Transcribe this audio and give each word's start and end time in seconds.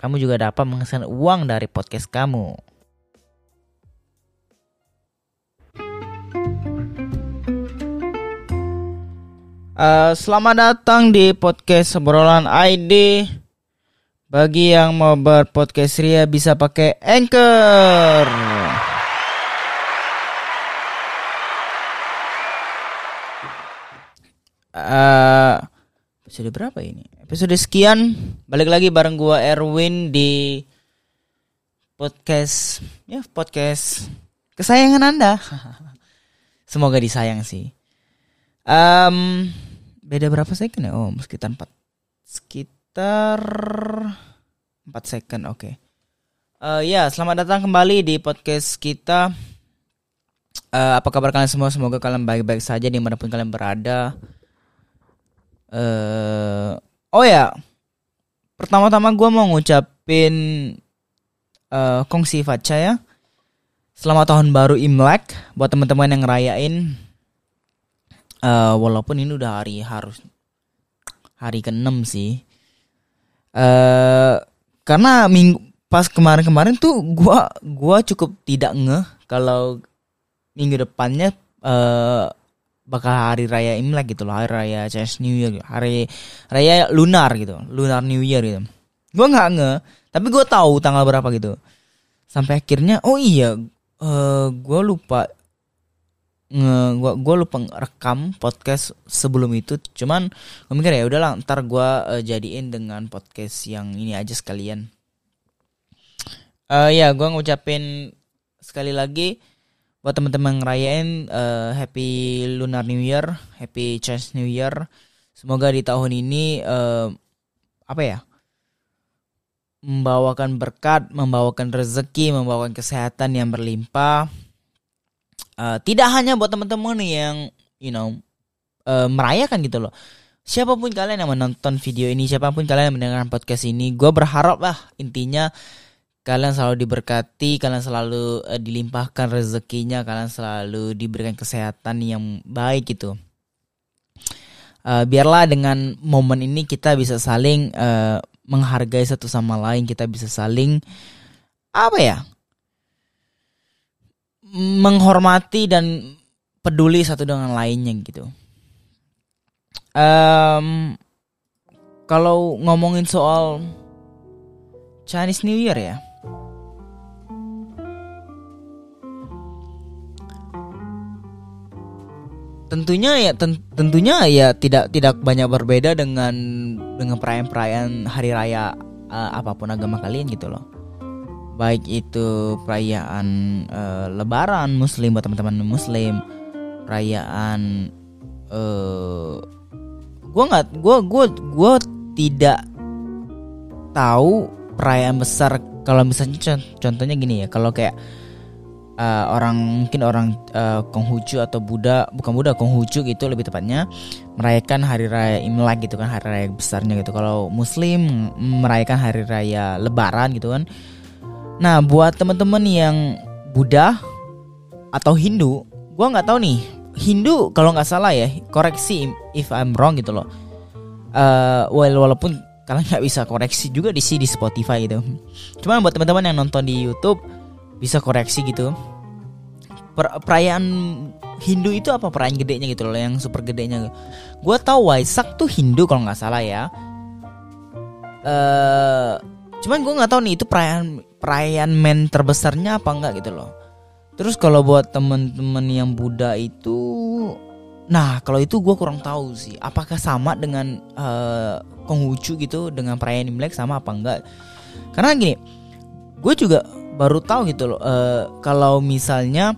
kamu 0.00 0.16
juga 0.16 0.40
dapat 0.40 0.64
menghasilkan 0.64 1.04
uang 1.04 1.44
dari 1.44 1.68
podcast 1.68 2.08
kamu. 2.08 2.56
Uh, 9.76 10.12
selamat 10.16 10.54
datang 10.56 11.12
di 11.12 11.36
podcast 11.36 11.92
Sebrolan 11.92 12.48
ID. 12.48 13.28
Bagi 14.24 14.72
yang 14.72 14.96
mau 14.96 15.20
berpodcast 15.20 16.00
ria 16.00 16.24
bisa 16.24 16.56
pakai 16.56 16.96
Anchor. 17.04 18.24
Uh, 24.72 25.60
episode 26.24 26.48
berapa 26.54 26.80
ini? 26.80 27.19
Episode 27.30 27.54
sekian. 27.54 28.18
Balik 28.50 28.66
lagi 28.66 28.90
bareng 28.90 29.14
gua 29.14 29.38
Erwin 29.38 30.10
di 30.10 30.66
podcast 31.94 32.82
ya 33.06 33.22
podcast 33.22 34.10
kesayangan 34.58 34.98
anda. 34.98 35.38
Semoga 36.74 36.98
disayang 36.98 37.46
sih. 37.46 37.70
Um, 38.66 39.46
beda 40.02 40.26
berapa 40.26 40.50
second 40.58 40.82
ya? 40.82 40.90
Oh 40.90 41.14
sekitar 41.22 41.54
empat 41.54 41.70
sekitar 42.26 43.38
empat 44.90 45.04
second 45.06 45.54
oke. 45.54 45.58
Okay. 45.62 45.72
uh, 46.58 46.82
ya 46.82 47.06
selamat 47.14 47.46
datang 47.46 47.62
kembali 47.62 48.02
di 48.02 48.18
podcast 48.18 48.74
kita. 48.74 49.30
Uh, 50.74 50.98
apa 50.98 51.06
kabar 51.14 51.30
kalian 51.30 51.46
semua? 51.46 51.70
Semoga 51.70 52.02
kalian 52.02 52.26
baik-baik 52.26 52.58
saja 52.58 52.90
di 52.90 52.98
mana 52.98 53.14
pun 53.14 53.30
kalian 53.30 53.54
berada. 53.54 54.18
Uh, 55.70 56.74
Oh 57.10 57.26
ya, 57.26 57.50
pertama-tama 58.54 59.10
gue 59.10 59.28
mau 59.34 59.42
ngucapin 59.50 60.34
uh, 61.74 62.06
kongsi 62.06 62.46
faca 62.46 62.76
ya. 62.78 62.94
Selamat 63.98 64.30
tahun 64.30 64.54
baru 64.54 64.78
Imlek 64.78 65.34
buat 65.58 65.74
teman-teman 65.74 66.06
yang 66.06 66.22
ngerayain. 66.22 66.74
Uh, 68.46 68.78
walaupun 68.78 69.18
ini 69.18 69.34
udah 69.34 69.58
hari 69.58 69.82
harus 69.82 70.22
hari 71.34 71.58
ke-6 71.66 72.06
sih. 72.06 72.46
Uh, 73.58 74.38
karena 74.86 75.26
minggu 75.26 75.58
pas 75.90 76.06
kemarin-kemarin 76.06 76.78
tuh 76.78 77.02
gua 77.02 77.50
gua 77.58 78.06
cukup 78.06 78.38
tidak 78.46 78.70
ngeh 78.78 79.02
kalau 79.26 79.82
minggu 80.54 80.78
depannya 80.78 81.34
uh, 81.66 82.30
bakal 82.90 83.14
hari 83.14 83.46
raya 83.46 83.78
Imlek 83.78 84.18
gitu 84.18 84.26
loh, 84.26 84.34
hari 84.34 84.50
raya 84.50 84.80
Chinese 84.90 85.22
New 85.22 85.30
Year, 85.30 85.62
hari 85.62 86.10
raya 86.50 86.90
lunar 86.90 87.30
gitu, 87.38 87.54
lunar 87.70 88.02
New 88.02 88.18
Year 88.18 88.42
gitu. 88.42 88.60
Gue 89.14 89.26
nggak 89.30 89.48
nge, 89.54 89.70
tapi 90.10 90.26
gue 90.26 90.44
tahu 90.44 90.82
tanggal 90.82 91.06
berapa 91.06 91.30
gitu. 91.30 91.54
Sampai 92.26 92.58
akhirnya, 92.58 92.98
oh 93.06 93.14
iya, 93.14 93.54
uh, 93.54 93.62
eh, 94.02 94.46
gue 94.50 94.80
lupa 94.82 95.30
nge 96.50 96.98
gua 96.98 97.14
gua 97.14 97.34
lupa 97.46 97.62
rekam 97.78 98.34
podcast 98.34 98.90
sebelum 99.06 99.54
itu 99.54 99.78
cuman 99.94 100.26
gue 100.66 100.74
mikir 100.74 100.98
ya 100.98 101.06
udahlah 101.06 101.38
ntar 101.46 101.62
gue 101.62 101.78
uh, 102.10 102.18
jadiin 102.18 102.74
dengan 102.74 103.06
podcast 103.06 103.70
yang 103.70 103.94
ini 103.94 104.18
aja 104.18 104.34
sekalian 104.34 104.90
uh, 106.66 106.90
ya 106.90 107.14
gue 107.14 107.28
ngucapin 107.30 108.10
sekali 108.58 108.90
lagi 108.90 109.38
buat 110.00 110.16
teman-teman 110.16 110.64
ngerayain 110.64 111.28
uh, 111.28 111.76
Happy 111.76 112.42
Lunar 112.56 112.88
New 112.88 113.00
Year, 113.00 113.36
Happy 113.60 114.00
Chinese 114.00 114.32
New 114.32 114.48
Year. 114.48 114.88
Semoga 115.36 115.68
di 115.72 115.84
tahun 115.84 116.10
ini 116.12 116.64
uh, 116.64 117.12
apa 117.84 118.02
ya? 118.04 118.18
membawakan 119.80 120.60
berkat, 120.60 121.08
membawakan 121.08 121.72
rezeki, 121.72 122.36
membawakan 122.36 122.76
kesehatan 122.76 123.32
yang 123.32 123.48
berlimpah. 123.48 124.28
Uh, 125.56 125.80
tidak 125.80 126.12
hanya 126.12 126.36
buat 126.36 126.52
teman-teman 126.52 127.00
yang 127.00 127.48
you 127.80 127.88
know 127.88 128.12
uh, 128.84 129.08
merayakan 129.08 129.64
gitu 129.64 129.80
loh. 129.80 129.92
Siapa 130.44 130.76
pun 130.76 130.92
kalian 130.92 131.24
yang 131.24 131.32
menonton 131.32 131.80
video 131.80 132.12
ini, 132.12 132.28
siapa 132.28 132.52
pun 132.52 132.68
kalian 132.68 132.92
yang 132.92 132.96
mendengarkan 132.96 133.32
podcast 133.32 133.64
ini, 133.68 133.96
gue 133.96 134.10
berharap 134.12 134.60
lah 134.60 134.76
intinya 135.00 135.48
kalian 136.20 136.52
selalu 136.52 136.84
diberkati, 136.84 137.56
kalian 137.56 137.80
selalu 137.80 138.44
uh, 138.44 138.60
dilimpahkan 138.60 139.32
rezekinya, 139.32 140.04
kalian 140.04 140.28
selalu 140.28 140.92
diberikan 140.92 141.32
kesehatan 141.32 142.04
yang 142.04 142.22
baik 142.44 142.92
gitu. 142.96 143.16
Uh, 144.80 145.04
biarlah 145.04 145.44
dengan 145.44 145.96
momen 146.00 146.40
ini 146.44 146.64
kita 146.64 146.96
bisa 146.96 147.20
saling 147.20 147.68
uh, 147.76 148.20
menghargai 148.48 149.04
satu 149.04 149.28
sama 149.28 149.60
lain, 149.60 149.84
kita 149.84 150.08
bisa 150.08 150.28
saling 150.28 150.80
apa 151.70 151.98
ya? 152.00 152.18
menghormati 154.50 155.70
dan 155.70 156.18
peduli 156.58 157.06
satu 157.06 157.22
dengan 157.22 157.54
lainnya 157.54 157.94
gitu. 158.02 158.26
Um, 159.94 160.98
kalau 162.10 162.58
ngomongin 162.58 163.06
soal 163.06 163.62
Chinese 165.06 165.46
New 165.46 165.54
Year 165.54 165.78
ya, 165.78 166.02
tentunya 172.70 173.18
ya 173.18 173.32
ten, 173.34 173.58
tentunya 173.74 174.22
ya 174.30 174.54
tidak 174.54 174.94
tidak 174.94 175.18
banyak 175.18 175.50
berbeda 175.50 175.98
dengan 175.98 176.32
dengan 176.94 177.18
perayaan-perayaan 177.18 178.06
hari 178.06 178.30
raya 178.30 178.78
uh, 179.10 179.30
apa 179.34 179.58
pun 179.58 179.74
agama 179.74 179.98
kalian 179.98 180.30
gitu 180.30 180.46
loh. 180.46 180.62
Baik 181.58 181.84
itu 181.90 182.56
perayaan 182.64 183.26
uh, 183.68 184.06
lebaran 184.14 184.78
muslim 184.78 185.18
buat 185.18 185.26
teman-teman 185.26 185.60
muslim 185.66 186.22
perayaan 186.86 187.90
uh, 188.48 189.42
gua 190.30 190.44
nggak 190.48 190.66
gua 190.78 190.96
gua 191.02 191.24
gua 191.50 191.72
tidak 192.14 192.62
tahu 193.92 194.46
perayaan 194.78 195.18
besar. 195.18 195.58
Kalau 195.80 196.06
misalnya 196.06 196.60
contohnya 196.78 197.18
gini 197.18 197.42
ya 197.42 197.48
kalau 197.50 197.74
kayak 197.74 197.98
uh, 198.96 199.24
orang 199.30 199.86
mungkin 199.86 200.00
orang 200.02 200.26
uh, 200.56 200.82
Konghucu 200.90 201.38
atau 201.38 201.60
Buddha 201.62 202.08
bukan 202.16 202.32
Buddha 202.34 202.52
Konghucu 202.56 203.04
gitu 203.04 203.24
lebih 203.28 203.46
tepatnya 203.46 203.86
merayakan 204.40 204.82
hari 204.82 205.06
raya 205.06 205.38
Imlek 205.44 205.86
gitu 205.86 206.00
kan 206.00 206.08
hari 206.10 206.26
raya 206.26 206.46
besarnya 206.50 206.98
gitu. 207.04 207.12
Kalau 207.14 207.52
Muslim 207.52 208.32
merayakan 208.40 208.98
hari 208.98 209.22
raya 209.28 209.78
Lebaran 209.78 210.34
gitu 210.34 210.50
kan. 210.50 210.64
Nah 211.60 211.84
buat 211.84 212.16
teman-teman 212.16 212.64
yang 212.64 212.96
Buddha 213.52 214.00
atau 214.90 215.14
Hindu 215.14 215.62
gue 215.94 216.06
nggak 216.06 216.26
tahu 216.26 216.40
nih. 216.40 216.58
Hindu 217.00 217.54
kalau 217.54 217.70
nggak 217.72 217.86
salah 217.86 218.10
ya 218.10 218.26
koreksi 218.50 219.08
if 219.36 219.54
I'm 219.54 219.76
wrong 219.76 219.96
gitu 220.00 220.10
loh. 220.10 220.26
Uh, 221.10 221.66
well 221.74 222.06
walaupun 222.06 222.38
kalian 222.70 222.86
nggak 222.86 223.02
bisa 223.02 223.26
koreksi 223.26 223.66
juga 223.74 223.90
di 223.90 223.98
sini 223.98 224.22
di 224.22 224.28
Spotify 224.30 224.86
gitu. 224.86 225.02
Cuman 225.58 225.82
buat 225.82 225.90
teman-teman 225.90 226.30
yang 226.30 226.36
nonton 226.38 226.62
di 226.62 226.86
YouTube 226.86 227.18
bisa 227.80 227.98
koreksi 227.98 228.44
gitu. 228.44 228.76
Per 229.96 230.06
perayaan 230.22 230.64
Hindu 231.40 231.72
itu 231.72 231.88
apa? 231.88 232.12
Perayaan 232.12 232.36
gedenya 232.36 232.68
gitu 232.68 232.84
loh 232.86 232.94
yang 232.94 233.16
super 233.16 233.40
gedenya. 233.40 233.88
Gue 234.44 234.56
tahu 234.60 234.92
Waisak 234.92 235.40
tuh 235.40 235.48
Hindu 235.48 235.88
kalau 235.88 236.04
nggak 236.04 236.20
salah 236.20 236.44
ya. 236.44 236.68
Uh, 238.20 239.16
cuman 239.64 239.80
gue 239.80 239.96
nggak 239.96 240.10
tahu 240.12 240.20
nih 240.20 240.34
itu 240.36 240.44
perayaan 240.44 241.00
perayaan 241.16 241.72
men 241.72 242.12
terbesarnya 242.12 242.76
apa 242.76 242.92
enggak 242.92 243.24
gitu 243.24 243.32
loh. 243.32 243.50
Terus 244.20 244.36
kalau 244.36 244.60
buat 244.60 244.92
temen-temen 244.92 245.64
yang 245.72 245.96
Buddha 245.96 246.36
itu 246.36 246.76
nah 247.90 248.22
kalau 248.22 248.38
itu 248.38 248.62
gue 248.62 248.78
kurang 248.78 249.02
tahu 249.02 249.34
sih 249.34 249.58
apakah 249.58 249.98
sama 249.98 250.38
dengan 250.38 250.78
uh, 250.94 251.58
Konghucu 251.90 252.38
gitu 252.38 252.70
dengan 252.70 252.94
perayaan 252.94 253.34
Imlek 253.34 253.50
sama 253.50 253.82
apa 253.82 253.90
enggak 253.90 254.22
karena 254.94 255.10
gini 255.18 255.34
gue 256.22 256.34
juga 256.38 256.62
baru 257.00 257.24
tahu 257.24 257.48
gitu 257.48 257.72
loh 257.72 257.80
uh, 257.80 258.28
kalau 258.44 258.84
misalnya 258.84 259.56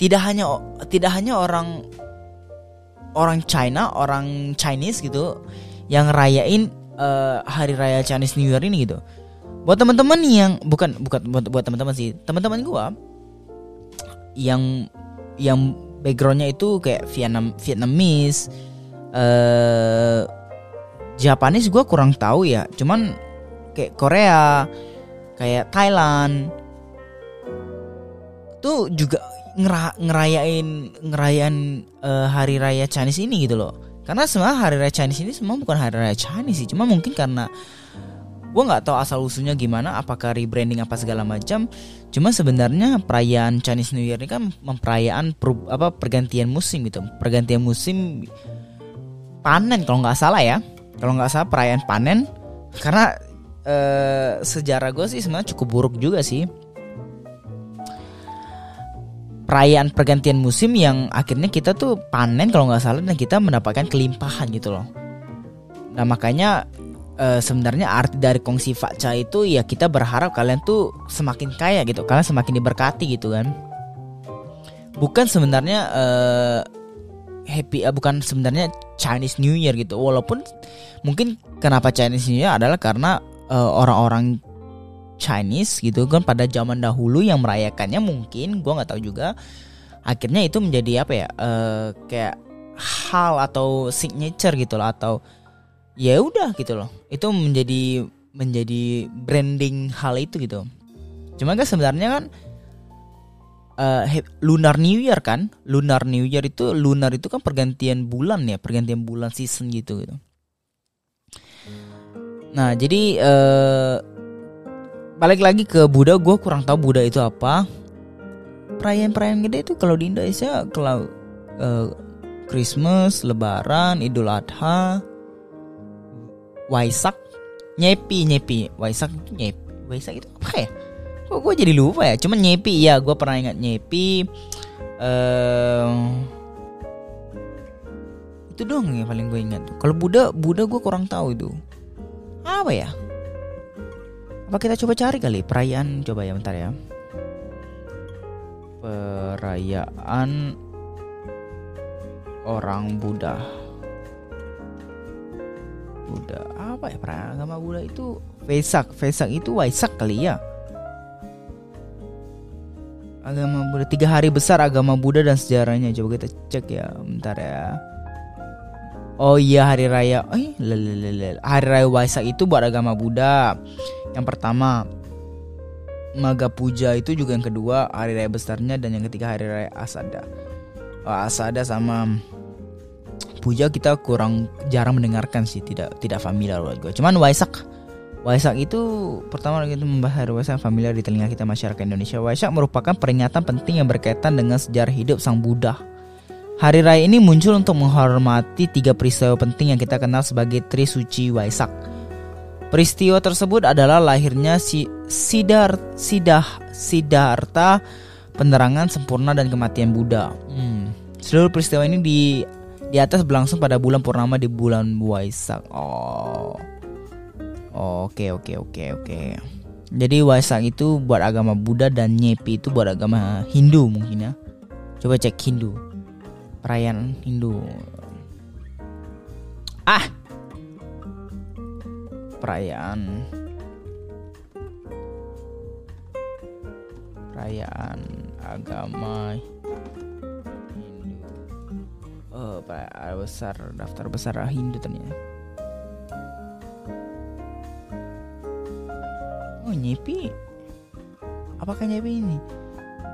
tidak 0.00 0.24
hanya 0.24 0.48
tidak 0.88 1.12
hanya 1.12 1.36
orang 1.36 1.84
orang 3.12 3.44
China 3.44 3.92
orang 3.92 4.56
Chinese 4.56 5.04
gitu 5.04 5.36
yang 5.92 6.08
rayain 6.08 6.72
uh, 6.96 7.44
hari 7.44 7.76
raya 7.76 8.00
Chinese 8.00 8.40
New 8.40 8.48
Year 8.48 8.64
ini 8.64 8.88
gitu. 8.88 8.96
Buat 9.68 9.84
teman-teman 9.84 10.16
yang 10.24 10.56
bukan 10.64 10.96
bukan 10.96 11.28
buat 11.28 11.44
buat 11.52 11.62
teman-teman 11.68 11.92
sih 11.92 12.16
teman-teman 12.24 12.64
gue 12.64 12.84
yang 14.34 14.88
yang 15.36 15.76
backgroundnya 16.00 16.50
itu 16.50 16.80
kayak 16.80 17.04
Vietnam 17.12 17.52
Vietnamese 17.60 18.48
uh, 19.12 20.24
Japanese 21.20 21.68
gue 21.68 21.84
kurang 21.84 22.16
tahu 22.16 22.48
ya. 22.48 22.64
Cuman 22.74 23.12
kayak 23.76 23.92
Korea 24.00 24.66
kayak 25.36 25.68
Thailand 25.70 26.61
tuh 28.62 28.88
juga 28.94 29.18
ngera 29.52 29.92
ngerayain 30.00 30.68
ngerayain 31.04 31.56
uh, 32.00 32.30
hari 32.32 32.56
raya 32.56 32.88
Chinese 32.88 33.20
ini 33.20 33.44
gitu 33.44 33.60
loh. 33.60 33.74
Karena 34.02 34.26
semua 34.26 34.56
hari 34.56 34.80
raya 34.80 34.90
Chinese 34.90 35.22
ini 35.22 35.32
semua 35.36 35.60
bukan 35.60 35.76
hari 35.76 35.94
raya 35.98 36.16
Chinese 36.16 36.64
sih, 36.64 36.68
cuma 36.70 36.88
mungkin 36.88 37.12
karena 37.12 37.46
gue 38.52 38.62
nggak 38.62 38.84
tahu 38.84 38.96
asal 39.00 39.24
usulnya 39.24 39.56
gimana, 39.56 39.96
apakah 39.96 40.36
rebranding 40.36 40.80
apa 40.80 40.96
segala 40.96 41.24
macam. 41.24 41.68
Cuma 42.12 42.28
sebenarnya 42.28 43.00
perayaan 43.00 43.64
Chinese 43.64 43.96
New 43.96 44.04
Year 44.04 44.20
ini 44.20 44.28
kan 44.28 44.52
memperayaan 44.60 45.32
per, 45.32 45.56
apa 45.72 45.88
pergantian 45.92 46.52
musim 46.52 46.84
gitu, 46.84 47.00
pergantian 47.16 47.64
musim 47.64 48.28
panen 49.40 49.88
kalau 49.88 50.04
nggak 50.04 50.18
salah 50.18 50.44
ya, 50.44 50.60
kalau 51.00 51.16
nggak 51.16 51.32
salah 51.32 51.48
perayaan 51.48 51.82
panen. 51.88 52.28
Karena 52.76 53.16
uh, 53.64 54.32
sejarah 54.44 54.92
gue 54.92 55.06
sih 55.08 55.20
sebenarnya 55.20 55.52
cukup 55.56 55.66
buruk 55.68 55.94
juga 56.00 56.20
sih 56.24 56.44
perayaan 59.52 59.92
pergantian 59.92 60.40
musim 60.40 60.72
yang 60.72 61.12
akhirnya 61.12 61.52
kita 61.52 61.76
tuh 61.76 62.00
panen 62.08 62.48
kalau 62.48 62.72
nggak 62.72 62.80
salah 62.80 63.04
dan 63.04 63.12
kita 63.12 63.36
mendapatkan 63.36 63.84
kelimpahan 63.84 64.48
gitu 64.48 64.72
loh. 64.72 64.88
Nah 65.92 66.08
makanya 66.08 66.64
e, 67.20 67.36
sebenarnya 67.36 67.84
arti 67.84 68.16
dari 68.16 68.40
kongsi 68.40 68.72
fakca 68.72 69.12
itu 69.12 69.44
ya 69.44 69.60
kita 69.60 69.92
berharap 69.92 70.32
kalian 70.32 70.56
tuh 70.64 70.96
semakin 71.12 71.52
kaya 71.52 71.84
gitu, 71.84 72.00
kalian 72.08 72.24
semakin 72.24 72.64
diberkati 72.64 73.04
gitu 73.12 73.36
kan. 73.36 73.52
Bukan 74.96 75.28
sebenarnya 75.28 75.84
e, 75.92 76.04
happy, 77.44 77.84
uh, 77.84 77.92
bukan 77.92 78.24
sebenarnya 78.24 78.72
Chinese 78.96 79.36
New 79.36 79.52
Year 79.52 79.76
gitu. 79.76 80.00
Walaupun 80.00 80.40
mungkin 81.04 81.36
kenapa 81.60 81.92
Chinese 81.92 82.24
New 82.32 82.40
Year 82.40 82.56
adalah 82.56 82.80
karena 82.80 83.20
orang-orang 83.52 84.40
Chinese 85.20 85.80
gitu 85.80 86.08
kan 86.08 86.24
pada 86.24 86.48
zaman 86.48 86.80
dahulu 86.80 87.22
yang 87.22 87.40
merayakannya 87.40 88.00
mungkin 88.02 88.60
gue 88.60 88.72
nggak 88.72 88.90
tahu 88.90 89.00
juga. 89.02 89.34
Akhirnya 90.02 90.42
itu 90.42 90.58
menjadi 90.58 91.06
apa 91.06 91.12
ya 91.14 91.26
uh, 91.38 91.86
kayak 92.10 92.34
hal 92.74 93.38
atau 93.38 93.92
signature 93.94 94.56
gitu 94.58 94.74
loh 94.74 94.88
atau 94.90 95.12
ya 95.94 96.18
udah 96.18 96.56
gitu 96.58 96.74
loh. 96.74 96.90
Itu 97.06 97.30
menjadi 97.30 98.02
menjadi 98.32 99.06
branding 99.12 99.92
hal 99.92 100.16
itu 100.18 100.40
gitu. 100.42 100.64
Cuma 101.38 101.54
kan 101.54 101.68
sebenarnya 101.68 102.08
kan 102.18 102.24
uh, 103.78 104.04
lunar 104.42 104.76
new 104.76 104.98
year 104.98 105.20
kan 105.20 105.52
lunar 105.64 106.04
new 106.04 106.24
year 106.24 106.44
itu 106.44 106.72
lunar 106.72 107.12
itu 107.14 107.28
kan 107.28 107.40
pergantian 107.40 108.08
bulan 108.08 108.44
ya 108.48 108.58
pergantian 108.58 109.04
bulan 109.04 109.30
season 109.32 109.70
gitu 109.72 110.02
gitu. 110.04 110.16
Nah 112.52 112.76
jadi 112.76 113.02
uh, 113.20 113.96
balik 115.22 115.38
lagi 115.38 115.62
ke 115.62 115.86
Buddha 115.86 116.18
gue 116.18 116.34
kurang 116.34 116.66
tahu 116.66 116.90
Buddha 116.90 117.06
itu 117.06 117.22
apa 117.22 117.62
perayaan-perayaan 118.82 119.46
gede 119.46 119.70
itu 119.70 119.78
kalau 119.78 119.94
di 119.94 120.10
Indonesia 120.10 120.66
kalau 120.74 121.06
uh, 121.62 121.94
Christmas, 122.50 123.22
Lebaran, 123.22 124.02
Idul 124.02 124.26
Adha, 124.26 124.98
Waisak, 126.66 127.14
Nyepi, 127.78 128.26
Nyepi, 128.26 128.68
Waisak, 128.76 129.14
Nyepi, 129.30 129.88
Waisak 129.88 130.18
itu 130.18 130.28
apa 130.42 130.66
ya? 130.66 130.68
Kok 131.30 131.40
gue 131.40 131.54
jadi 131.64 131.72
lupa 131.72 132.02
ya? 132.04 132.18
Cuman 132.20 132.42
Nyepi 132.42 132.84
ya, 132.84 133.00
gue 133.00 133.14
pernah 133.16 133.40
ingat 133.40 133.56
Nyepi. 133.56 134.28
Uh, 135.00 136.18
itu 138.52 138.68
doang 138.68 138.90
yang 138.92 139.08
paling 139.08 139.32
gue 139.32 139.40
ingat. 139.40 139.64
Kalau 139.80 139.96
Buddha, 139.96 140.28
Buddha 140.28 140.68
gue 140.68 140.80
kurang 140.82 141.08
tahu 141.08 141.32
itu. 141.32 141.48
Apa 142.44 142.68
ya? 142.68 142.92
Apa 144.52 144.68
kita 144.68 144.76
coba 144.84 144.92
cari 144.92 145.16
kali 145.16 145.40
perayaan 145.40 146.04
coba 146.04 146.28
ya 146.28 146.36
bentar 146.36 146.52
ya. 146.52 146.68
Perayaan 148.84 150.30
orang 152.44 153.00
Buddha. 153.00 153.40
Buddha 156.04 156.44
apa 156.60 156.92
ya 156.92 157.00
perayaan 157.00 157.40
agama 157.40 157.56
Buddha 157.56 157.80
itu 157.80 158.20
Vesak, 158.44 158.92
Vesak 158.92 159.32
itu 159.32 159.56
Waisak 159.56 159.96
kali 159.96 160.28
ya. 160.28 160.36
Agama 163.24 163.72
Buddha 163.72 163.88
tiga 163.88 164.12
hari 164.12 164.28
besar 164.28 164.60
agama 164.60 165.00
Buddha 165.00 165.24
dan 165.24 165.40
sejarahnya 165.40 165.96
coba 165.96 166.20
kita 166.20 166.28
cek 166.52 166.68
ya 166.68 166.92
bentar 167.00 167.40
ya. 167.40 167.80
Oh 169.16 169.40
iya 169.40 169.64
hari 169.64 169.88
raya, 169.88 170.28
eh 170.36 170.52
hari 171.40 171.66
raya 171.72 171.88
Waisak 171.88 172.28
itu 172.28 172.44
buat 172.44 172.60
agama 172.60 172.92
Buddha. 172.92 173.56
Yang 174.12 174.24
pertama 174.28 174.84
Maga 176.12 176.52
Puja 176.52 176.92
itu 176.92 177.16
juga 177.16 177.32
yang 177.32 177.44
kedua 177.44 177.88
hari 177.88 178.12
raya 178.12 178.28
besarnya 178.28 178.76
dan 178.76 178.92
yang 178.92 179.04
ketiga 179.08 179.32
hari 179.32 179.48
raya 179.48 179.70
Asada. 179.72 180.24
Oh, 181.08 181.16
Asada 181.16 181.64
sama 181.64 182.20
Puja 183.42 183.66
kita 183.72 183.98
kurang 183.98 184.46
jarang 184.70 185.00
mendengarkan 185.00 185.42
sih, 185.42 185.64
tidak 185.64 185.98
tidak 185.98 186.22
familiar 186.22 186.62
buat 186.62 186.78
gue. 186.78 186.92
Cuman 186.94 187.16
Waisak 187.18 187.64
Waisak 188.22 188.54
itu 188.54 188.78
pertama 189.34 189.66
kita 189.66 189.82
membahas 189.82 190.22
hari 190.22 190.30
Waisak 190.30 190.62
familiar 190.62 190.94
di 190.94 191.02
telinga 191.02 191.26
kita 191.26 191.42
masyarakat 191.42 191.82
Indonesia. 191.82 192.22
Waisak 192.22 192.54
merupakan 192.54 192.94
peringatan 192.94 193.42
penting 193.42 193.82
yang 193.82 193.90
berkaitan 193.90 194.38
dengan 194.38 194.62
sejarah 194.62 194.94
hidup 194.94 195.18
Sang 195.18 195.42
Buddha. 195.42 195.74
Hari 196.62 196.86
raya 196.86 197.02
ini 197.02 197.18
muncul 197.18 197.58
untuk 197.58 197.74
menghormati 197.74 198.70
tiga 198.70 198.94
peristiwa 198.94 199.34
penting 199.34 199.74
yang 199.74 199.80
kita 199.80 199.98
kenal 199.98 200.22
sebagai 200.22 200.62
Trisuci 200.70 201.34
Waisak 201.34 201.66
Peristiwa 202.72 203.20
tersebut 203.20 203.68
adalah 203.68 204.00
lahirnya 204.00 204.56
si 204.56 204.88
Sidar 205.04 205.76
Sidah 205.92 206.72
Siddhartha 206.72 207.84
penerangan 208.32 208.88
sempurna 208.88 209.36
dan 209.36 209.52
kematian 209.52 209.92
Buddha. 209.92 210.32
Hmm. 210.48 210.88
Seluruh 211.20 211.52
peristiwa 211.52 211.84
ini 211.84 212.00
di 212.00 212.20
di 212.88 212.96
atas 212.96 213.28
berlangsung 213.28 213.60
pada 213.60 213.76
bulan 213.76 214.00
purnama 214.00 214.40
di 214.40 214.48
bulan 214.48 214.96
Waisak. 214.96 215.68
Oh. 215.68 216.56
Oke 217.76 218.32
oke 218.32 218.56
oke 218.56 218.84
oke. 218.96 219.20
Jadi 219.92 220.24
Waisak 220.24 220.64
itu 220.64 220.96
buat 220.96 221.20
agama 221.20 221.52
Buddha 221.52 221.92
dan 221.92 222.16
Nyepi 222.16 222.56
itu 222.56 222.72
buat 222.72 222.88
agama 222.88 223.44
Hindu 223.52 223.92
mungkin 223.92 224.28
ya. 224.28 224.32
Coba 224.96 225.20
cek 225.20 225.36
Hindu. 225.36 225.76
Perayaan 226.64 227.20
Hindu. 227.20 227.60
Ah, 229.84 230.08
perayaan. 232.42 233.22
Perayaan 237.30 237.98
agama 238.42 239.38
Hindu. 239.38 241.30
Oh 242.34 242.58
perayaan 242.66 243.14
besar 243.22 243.54
daftar 243.78 244.10
besar 244.10 244.34
Hindu 244.50 244.82
ternyata. 244.82 245.14
Oh 249.62 249.70
nyepi. 249.70 250.34
Apakah 251.62 251.86
nyepi 251.86 252.18
ini? 252.18 252.42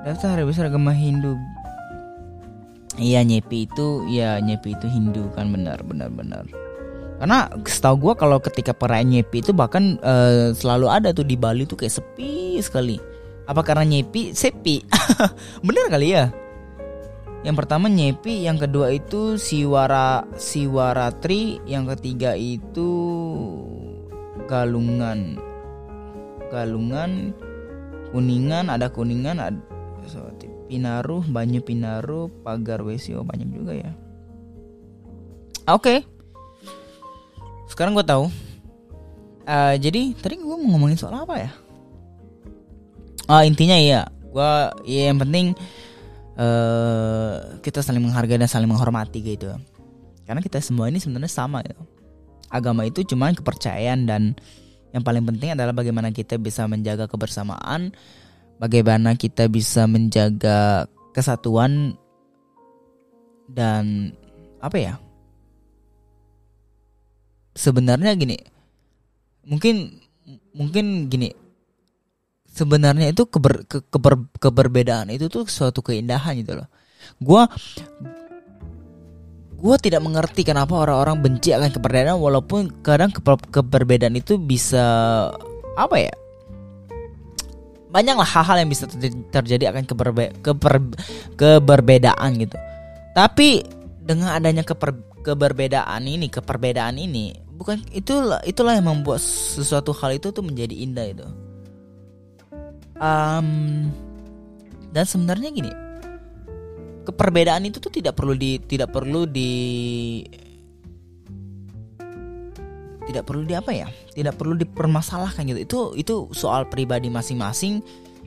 Daftar 0.08 0.40
besar 0.48 0.72
agama 0.72 0.96
Hindu. 0.96 1.36
Iya 2.96 3.20
nyepi 3.22 3.68
itu 3.68 4.08
ya 4.08 4.40
nyepi 4.40 4.72
itu 4.72 4.88
Hindu 4.88 5.28
kan 5.36 5.52
benar 5.52 5.84
benar 5.84 6.08
benar. 6.08 6.48
Karena 7.18 7.50
setahu 7.66 8.10
gue 8.10 8.14
kalau 8.14 8.38
ketika 8.38 8.70
perayaan 8.70 9.10
Nyepi 9.10 9.42
itu 9.42 9.50
bahkan 9.50 9.98
uh, 10.06 10.54
selalu 10.54 10.86
ada 10.86 11.10
tuh 11.10 11.26
di 11.26 11.34
Bali 11.34 11.66
tuh 11.66 11.74
kayak 11.74 11.98
sepi 11.98 12.62
sekali. 12.62 12.96
Apa 13.50 13.66
karena 13.66 13.82
Nyepi 13.82 14.30
sepi? 14.30 14.86
Bener 15.66 15.90
kali 15.90 16.14
ya? 16.14 16.30
Yang 17.42 17.56
pertama 17.64 17.86
Nyepi, 17.90 18.46
yang 18.46 18.58
kedua 18.58 18.90
itu 18.94 19.38
Siwara 19.38 20.26
Siwaratri, 20.34 21.62
yang 21.66 21.86
ketiga 21.94 22.34
itu 22.38 22.90
Galungan. 24.46 25.38
Galungan, 26.50 27.34
Kuningan, 28.14 28.70
ada 28.70 28.90
Kuningan, 28.90 29.38
ada 29.42 29.58
Pinaru, 30.68 31.24
Banyu 31.24 31.64
Pinaru, 31.64 32.28
Pagar 32.44 32.84
Wesio 32.84 33.24
banyak 33.24 33.48
juga 33.50 33.72
ya. 33.72 33.92
Oke. 35.68 36.04
Okay. 36.04 36.17
Sekarang 37.78 37.94
gue 37.94 38.02
tahu. 38.02 38.26
Uh, 39.46 39.78
jadi 39.78 40.10
tadi 40.18 40.34
gue 40.34 40.56
mau 40.58 40.74
ngomongin 40.74 40.98
soal 40.98 41.22
apa 41.22 41.38
ya? 41.38 41.54
Uh, 43.30 43.46
intinya 43.46 43.78
iya, 43.78 44.02
gue 44.18 44.50
ya 44.82 45.14
yang 45.14 45.22
penting 45.22 45.54
uh, 46.34 47.54
kita 47.62 47.78
saling 47.78 48.02
menghargai 48.02 48.34
dan 48.34 48.50
saling 48.50 48.66
menghormati 48.66 49.22
gitu. 49.22 49.54
Karena 50.26 50.42
kita 50.42 50.58
semua 50.58 50.90
ini 50.90 50.98
sebenarnya 50.98 51.30
sama 51.30 51.62
gitu. 51.62 51.78
Agama 52.50 52.82
itu 52.82 53.06
cuma 53.06 53.30
kepercayaan 53.30 54.10
dan 54.10 54.34
yang 54.90 55.06
paling 55.06 55.22
penting 55.22 55.54
adalah 55.54 55.70
bagaimana 55.70 56.10
kita 56.10 56.34
bisa 56.34 56.66
menjaga 56.66 57.06
kebersamaan, 57.06 57.94
bagaimana 58.58 59.14
kita 59.14 59.46
bisa 59.46 59.86
menjaga 59.86 60.90
kesatuan 61.14 61.94
dan 63.46 64.10
apa 64.58 64.82
ya? 64.82 64.98
Sebenarnya 67.58 68.14
gini. 68.14 68.38
Mungkin 69.42 69.98
mungkin 70.54 71.10
gini. 71.10 71.34
Sebenarnya 72.54 73.10
itu 73.10 73.26
keber, 73.26 73.66
ke, 73.66 73.82
keber, 73.86 74.30
keberbedaan 74.38 75.10
itu 75.10 75.26
tuh 75.26 75.46
suatu 75.50 75.82
keindahan 75.82 76.38
gitu 76.38 76.58
loh. 76.58 76.68
Gua 77.18 77.46
gue 79.58 79.76
tidak 79.82 80.06
mengerti 80.06 80.46
kenapa 80.46 80.70
orang-orang 80.70 81.18
benci 81.18 81.50
akan 81.50 81.74
keberbedaan 81.74 82.14
walaupun 82.22 82.70
kadang 82.86 83.10
ke 83.10 83.18
keberbedaan 83.50 84.14
itu 84.14 84.38
bisa 84.38 84.86
apa 85.74 85.98
ya 85.98 86.14
banyaklah 87.90 88.22
hal-hal 88.22 88.62
yang 88.62 88.70
bisa 88.70 88.86
terjadi 89.34 89.74
akan 89.74 89.82
keberbe 89.82 90.30
keber 90.46 90.78
keberbedaan 91.34 92.38
gitu 92.38 92.54
tapi 93.18 93.66
dengan 93.98 94.38
adanya 94.38 94.62
keper 94.62 94.94
keberbedaan 95.22 96.02
ini 96.06 96.26
keperbedaan 96.30 96.96
ini 96.98 97.34
bukan 97.58 97.82
itulah 97.90 98.38
itulah 98.46 98.78
yang 98.78 98.86
membuat 98.86 99.18
sesuatu 99.22 99.90
hal 99.90 100.14
itu 100.14 100.30
tuh 100.30 100.44
menjadi 100.46 100.74
indah 100.74 101.06
itu. 101.10 101.26
Um, 102.98 103.90
dan 104.90 105.06
sebenarnya 105.06 105.54
gini 105.54 105.70
keperbedaan 107.06 107.62
itu 107.66 107.78
tuh 107.78 107.94
tidak 107.94 108.18
perlu 108.18 108.34
di 108.34 108.58
tidak 108.66 108.90
perlu 108.90 109.22
di 109.26 109.52
tidak 113.08 113.24
perlu 113.24 113.42
di 113.48 113.54
apa 113.56 113.72
ya? 113.72 113.88
Tidak 113.88 114.36
perlu 114.36 114.54
dipermasalahkan 114.60 115.48
gitu. 115.48 115.60
Itu 115.64 115.78
itu 115.96 116.14
soal 116.36 116.68
pribadi 116.68 117.08
masing-masing. 117.08 117.80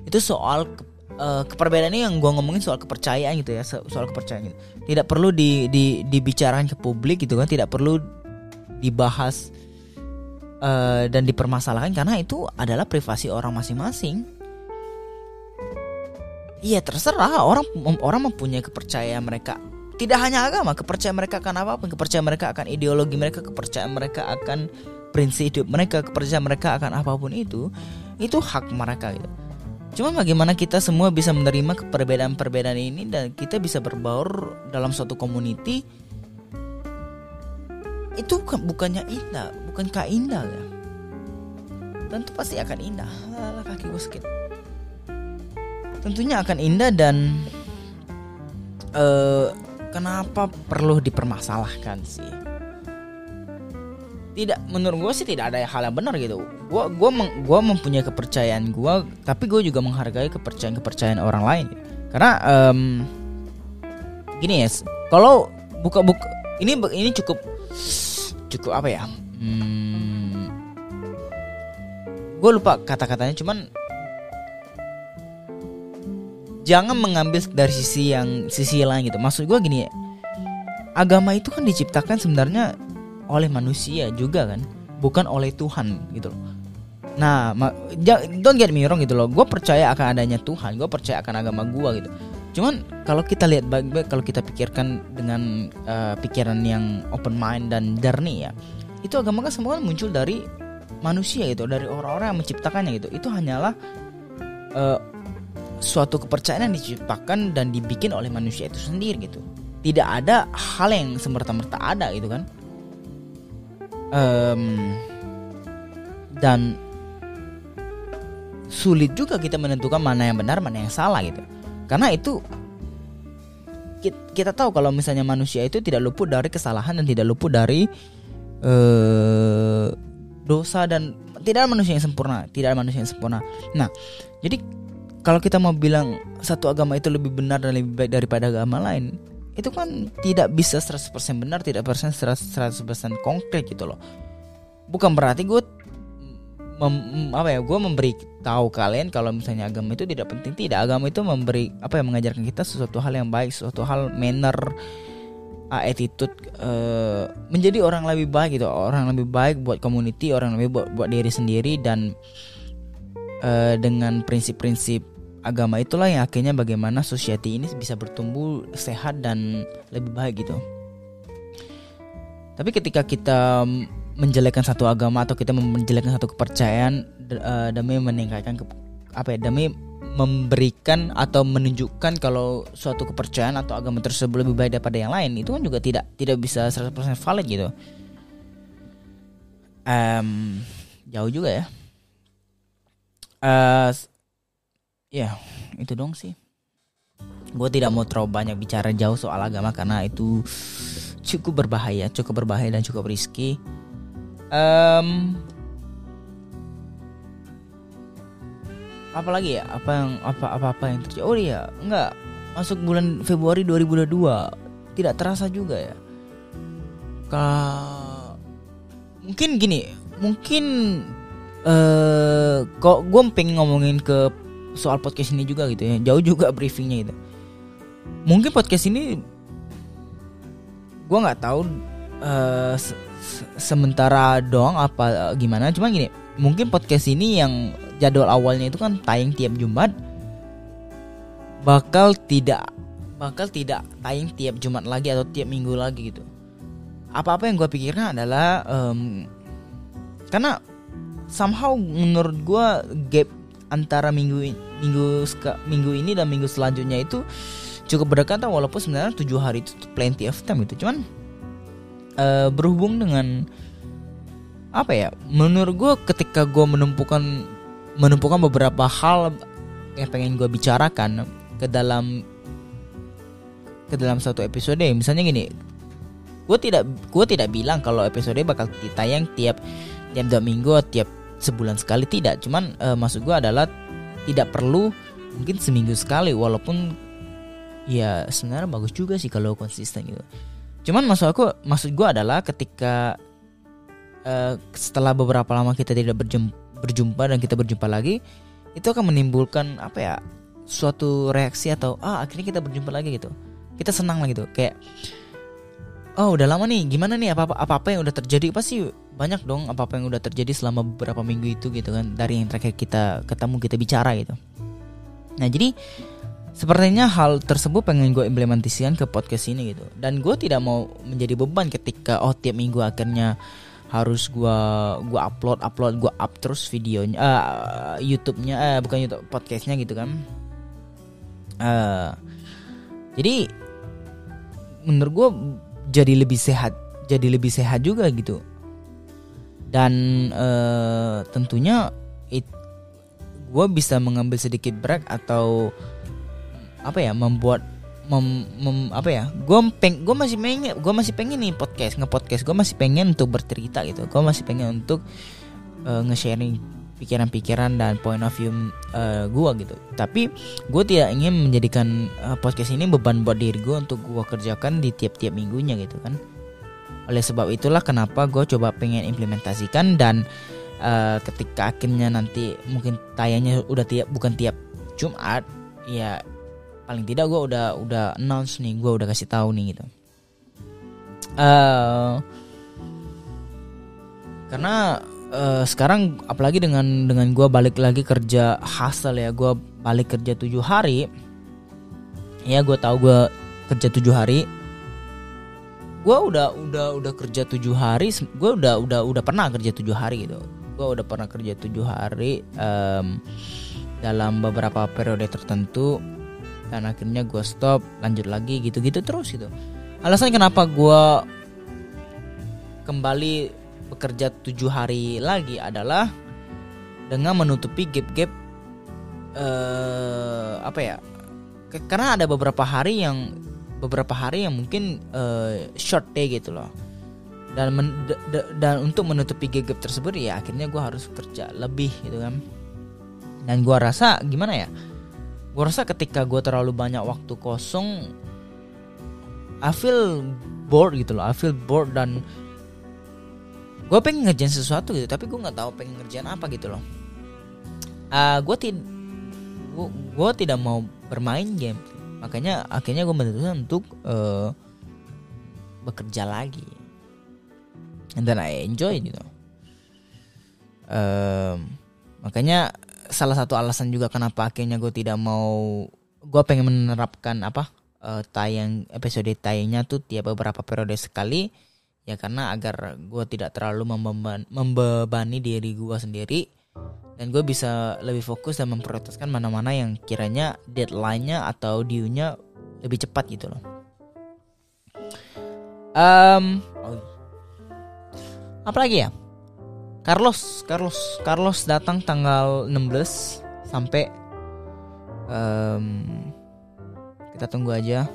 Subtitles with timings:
[0.09, 0.81] Itu soal ke,
[1.21, 4.57] uh, keperbedaan ini yang gue ngomongin soal kepercayaan gitu ya soal kepercayaan gitu
[4.91, 7.95] tidak perlu di, di dibicarakan ke publik gitu kan tidak perlu
[8.83, 9.55] dibahas
[10.59, 14.27] uh, dan dipermasalahkan karena itu adalah privasi orang masing-masing.
[16.61, 17.41] Iya terserah.
[17.41, 17.65] Orang
[18.05, 19.57] orang mempunyai kepercayaan mereka.
[19.97, 21.89] Tidak hanya agama kepercayaan mereka akan apa pun.
[21.89, 24.69] Kepercayaan mereka akan ideologi mereka kepercayaan mereka akan
[25.11, 27.67] prinsip hidup mereka kepercayaan mereka akan apa pun itu
[28.17, 29.27] itu hak mereka gitu
[29.91, 35.83] cuma bagaimana kita semua bisa menerima perbedaan-perbedaan ini dan kita bisa berbaur dalam suatu community
[38.19, 40.63] itu bukannya indah bukankah indah ya?
[42.11, 43.11] Tentu pasti akan indah.
[43.39, 44.23] Alah, kaki gue sakit.
[46.03, 47.39] Tentunya akan indah dan
[48.91, 49.55] uh,
[49.95, 52.40] kenapa perlu dipermasalahkan sih
[54.31, 56.39] tidak menurut gue sih tidak ada hal yang benar gitu.
[56.71, 57.09] Gue gua
[57.43, 58.93] gua mempunyai kepercayaan gue
[59.27, 61.67] tapi gue juga menghargai kepercayaan kepercayaan orang lain.
[62.11, 63.03] Karena um,
[64.39, 64.67] gini ya
[65.11, 65.51] kalau
[65.83, 66.25] buka buka
[66.63, 67.37] ini ini cukup
[68.47, 69.03] cukup apa ya?
[69.41, 70.47] Hmm,
[72.39, 73.57] gue lupa kata-katanya cuman
[76.61, 79.19] jangan mengambil dari sisi yang sisi lain gitu.
[79.19, 79.91] Maksud gue gini ya
[80.95, 82.75] agama itu kan diciptakan sebenarnya
[83.27, 84.61] oleh manusia juga kan
[85.01, 86.41] bukan oleh Tuhan gitu loh.
[87.17, 87.51] Nah
[88.39, 91.61] don't get me wrong gitu loh gue percaya akan adanya Tuhan gue percaya akan agama
[91.67, 92.09] gue gitu.
[92.51, 97.99] Cuman kalau kita lihat baik-baik kalau kita pikirkan dengan uh, pikiran yang open mind dan
[97.99, 98.51] jernih ya
[99.01, 100.45] itu agama kan semua muncul dari
[101.01, 103.07] manusia gitu dari orang-orang yang menciptakannya gitu.
[103.09, 103.73] Itu hanyalah
[104.77, 104.99] uh,
[105.81, 109.41] suatu kepercayaan yang diciptakan dan dibikin oleh manusia itu sendiri gitu.
[109.81, 112.45] Tidak ada hal yang semerta-merta ada gitu kan
[114.11, 114.63] um,
[116.37, 116.77] dan
[118.71, 121.43] sulit juga kita menentukan mana yang benar mana yang salah gitu.
[121.91, 122.39] Karena itu
[124.33, 127.85] kita tahu kalau misalnya manusia itu tidak luput dari kesalahan dan tidak luput dari
[128.65, 129.93] uh,
[130.47, 131.13] dosa dan
[131.45, 133.39] tidak ada manusia yang sempurna tidak ada manusia yang sempurna.
[133.77, 133.91] Nah
[134.41, 134.57] jadi
[135.21, 139.13] kalau kita mau bilang satu agama itu lebih benar dan lebih baik daripada agama lain
[139.51, 141.11] itu kan tidak bisa 100%
[141.43, 142.47] benar tidak persen 100%
[143.19, 143.99] konkret gitu loh.
[144.87, 145.59] Bukan berarti gue
[146.79, 150.55] mem, apa ya gue memberi tahu kalian kalau misalnya agama itu tidak penting.
[150.55, 154.55] Tidak agama itu memberi apa yang mengajarkan kita sesuatu hal yang baik sesuatu hal manner
[155.71, 158.67] attitude uh, menjadi orang lebih baik gitu.
[158.67, 162.15] Orang lebih baik buat community orang lebih buat buat diri sendiri dan
[163.43, 165.10] uh, dengan prinsip-prinsip
[165.41, 170.57] agama itulah yang akhirnya bagaimana society ini bisa bertumbuh sehat dan lebih baik gitu.
[172.57, 173.65] Tapi ketika kita
[174.19, 177.09] menjelekkan satu agama atau kita menjelekkan satu kepercayaan
[177.41, 178.63] uh, demi meningkatkan ke,
[179.17, 179.71] apa ya demi
[180.11, 185.55] memberikan atau menunjukkan kalau suatu kepercayaan atau agama tersebut lebih baik daripada yang lain itu
[185.55, 187.67] kan juga tidak tidak bisa 100% valid gitu.
[189.87, 190.61] Um,
[191.07, 191.65] jauh juga ya.
[193.41, 193.89] Uh,
[195.11, 195.35] ya
[195.75, 196.33] itu dong sih.
[197.51, 200.39] Gue tidak mau terlalu banyak bicara jauh soal agama karena itu
[201.21, 203.59] cukup berbahaya cukup berbahaya dan cukup risky.
[204.51, 205.35] Um,
[209.11, 209.67] apalagi ya?
[209.67, 211.23] Apa yang apa apa apa yang terjadi?
[211.27, 212.15] Oh iya enggak.
[212.55, 215.95] Masuk bulan Februari 2022 tidak terasa juga ya.
[217.27, 218.39] Kalau
[219.23, 219.91] mungkin gini
[220.23, 220.65] mungkin
[221.61, 224.31] eh kok gue pengen ngomongin ke
[224.77, 225.95] soal podcast ini juga gitu ya.
[226.11, 227.13] Jauh juga briefingnya gitu.
[228.27, 229.19] Mungkin podcast ini
[231.07, 231.67] gue nggak tahu
[232.23, 232.95] uh, se
[233.59, 235.69] sementara doang apa gimana.
[235.73, 236.09] Cuma gini
[236.39, 239.93] mungkin podcast ini yang jadwal awalnya itu kan tayang tiap Jumat
[241.61, 242.65] bakal tidak
[243.21, 246.25] bakal tidak tayang tiap Jumat lagi atau tiap minggu lagi gitu.
[247.13, 249.29] Apa-apa yang gue pikirkan adalah um,
[250.33, 250.57] karena
[251.29, 252.67] somehow menurut gue
[253.13, 253.29] gap
[253.71, 254.51] antara minggu
[254.83, 255.25] minggu
[255.65, 257.23] minggu ini dan minggu selanjutnya itu
[257.87, 260.85] cukup berdekatan walaupun sebenarnya tujuh hari itu plenty of time gitu.
[260.85, 261.07] Cuman
[262.19, 263.47] uh, berhubung dengan
[264.71, 267.43] apa ya menurut gue ketika gue menumpukan
[267.99, 269.35] menumpukan beberapa hal
[269.99, 271.27] yang pengen gue bicarakan
[271.59, 272.23] ke dalam
[273.91, 275.51] ke dalam satu episode misalnya gini
[276.47, 279.59] gue tidak gue tidak bilang kalau episode bakal ditayang tiap
[280.15, 281.07] tiap dua minggu tiap
[281.41, 282.45] sebulan sekali tidak.
[282.45, 283.65] Cuman uh, maksud gue adalah
[284.29, 284.93] tidak perlu
[285.33, 286.93] mungkin seminggu sekali walaupun
[287.89, 290.21] ya sebenarnya bagus juga sih kalau konsisten gitu.
[290.85, 293.17] Cuman maksud aku maksud gue adalah ketika
[294.25, 298.21] uh, setelah beberapa lama kita tidak berjumpa, dan kita berjumpa lagi
[298.77, 300.15] itu akan menimbulkan apa ya
[300.69, 303.33] suatu reaksi atau ah akhirnya kita berjumpa lagi gitu.
[303.81, 304.45] Kita senang lah gitu.
[304.53, 304.77] Kayak
[306.21, 307.33] oh udah lama nih gimana nih?
[307.33, 308.53] Apa apa apa yang udah terjadi?
[308.53, 312.15] Pasti banyak dong apa apa yang udah terjadi selama beberapa minggu itu gitu kan.
[312.15, 314.33] Dari yang terakhir kita ketemu kita bicara gitu.
[315.39, 315.73] Nah jadi
[316.51, 319.87] Sepertinya hal tersebut pengen gue implementasikan ke podcast ini gitu.
[319.95, 323.39] Dan gue tidak mau menjadi beban ketika oh tiap minggu akhirnya
[323.91, 324.57] harus gue
[325.11, 330.11] gua upload upload gue up terus videonya uh, YouTube-nya uh, bukan YouTube podcastnya gitu kan.
[331.59, 332.11] Uh,
[333.15, 333.47] jadi
[334.83, 335.27] menurut gue
[335.91, 336.75] jadi lebih sehat
[337.07, 338.43] jadi lebih sehat juga gitu
[339.71, 339.91] dan
[340.35, 341.95] uh, tentunya
[342.27, 342.43] it
[343.51, 345.71] gue bisa mengambil sedikit break atau
[346.83, 347.63] apa ya membuat
[348.11, 352.09] mem, mem apa ya gue peng gue masih pengen gue masih pengen nih podcast nge
[352.11, 354.03] podcast gue masih pengen untuk bercerita gitu.
[354.11, 354.99] Gue masih pengen untuk
[355.87, 356.59] uh, nge-sharing
[357.01, 358.51] pikiran-pikiran dan point of view
[358.93, 359.75] uh, gue gitu.
[359.95, 360.27] Tapi
[360.67, 364.91] gue tidak ingin menjadikan uh, podcast ini beban buat diri gue untuk gue kerjakan di
[364.91, 366.19] tiap-tiap minggunya gitu kan
[367.11, 370.23] oleh sebab itulah kenapa gue coba pengen implementasikan dan
[370.79, 374.55] uh, ketika akhirnya nanti mungkin tayangnya udah tiap bukan tiap
[374.95, 375.43] Jumat
[375.91, 376.23] ya
[376.87, 379.83] paling tidak gue udah udah announce nih gue udah kasih tahu nih gitu.
[381.35, 382.19] Uh,
[384.51, 384.99] karena
[385.31, 389.51] uh, sekarang apalagi dengan dengan gue balik lagi kerja hasil ya gue
[389.83, 391.07] balik kerja tujuh hari
[392.43, 393.19] ya gue tahu gue
[393.71, 394.43] kerja tujuh hari
[396.01, 400.25] gue udah udah udah kerja tujuh hari gue udah udah udah pernah kerja tujuh hari
[400.25, 400.41] gitu.
[400.73, 403.21] Gue udah pernah kerja tujuh hari um,
[404.01, 406.01] dalam beberapa periode tertentu.
[406.71, 409.51] Dan akhirnya gue stop lanjut lagi gitu-gitu terus gitu.
[410.01, 411.03] Alasan kenapa gue
[412.87, 413.33] kembali
[413.91, 416.09] bekerja tujuh hari lagi adalah
[417.11, 418.31] dengan menutupi gap-gap
[419.35, 420.95] uh, apa ya
[421.87, 423.35] karena ada beberapa hari yang
[423.81, 426.69] beberapa hari yang mungkin uh, short day gitu loh.
[427.51, 427.87] Dan men,
[428.63, 432.39] dan untuk menutupi gap-gap tersebut ya akhirnya gue harus kerja lebih gitu kan.
[433.43, 434.67] Dan gue rasa gimana ya?
[435.51, 438.07] Gue rasa ketika gue terlalu banyak waktu kosong
[439.59, 440.23] I feel
[440.71, 442.23] bored gitu loh I feel bored dan
[443.91, 446.79] gue pengen ngerjain sesuatu gitu tapi gue nggak tahu pengen ngerjain apa gitu loh.
[448.11, 448.77] Uh, gue tid
[450.15, 451.79] gue tidak mau bermain game
[452.21, 454.53] makanya akhirnya gue memutuskan untuk uh,
[455.81, 456.63] bekerja lagi.
[458.13, 459.31] Then I enjoy gitu
[460.91, 461.55] uh,
[462.21, 462.75] makanya
[463.07, 465.87] salah satu alasan juga kenapa akhirnya gue tidak mau
[466.21, 467.71] gue pengen menerapkan apa
[468.03, 471.49] uh, tayang episode tayangnya tuh tiap beberapa periode sekali
[472.05, 476.39] ya karena agar gue tidak terlalu membeban, membebani diri gue sendiri
[477.21, 482.33] dan gue bisa lebih fokus dan memprioritaskan mana-mana yang kiranya deadline-nya atau due-nya
[482.81, 483.61] lebih cepat gitu loh.
[485.93, 486.97] Um, oh,
[488.65, 489.09] apa lagi ya?
[490.01, 494.09] Carlos, Carlos, Carlos datang tanggal 16 sampai
[495.29, 496.09] um,
[497.37, 498.09] kita tunggu aja.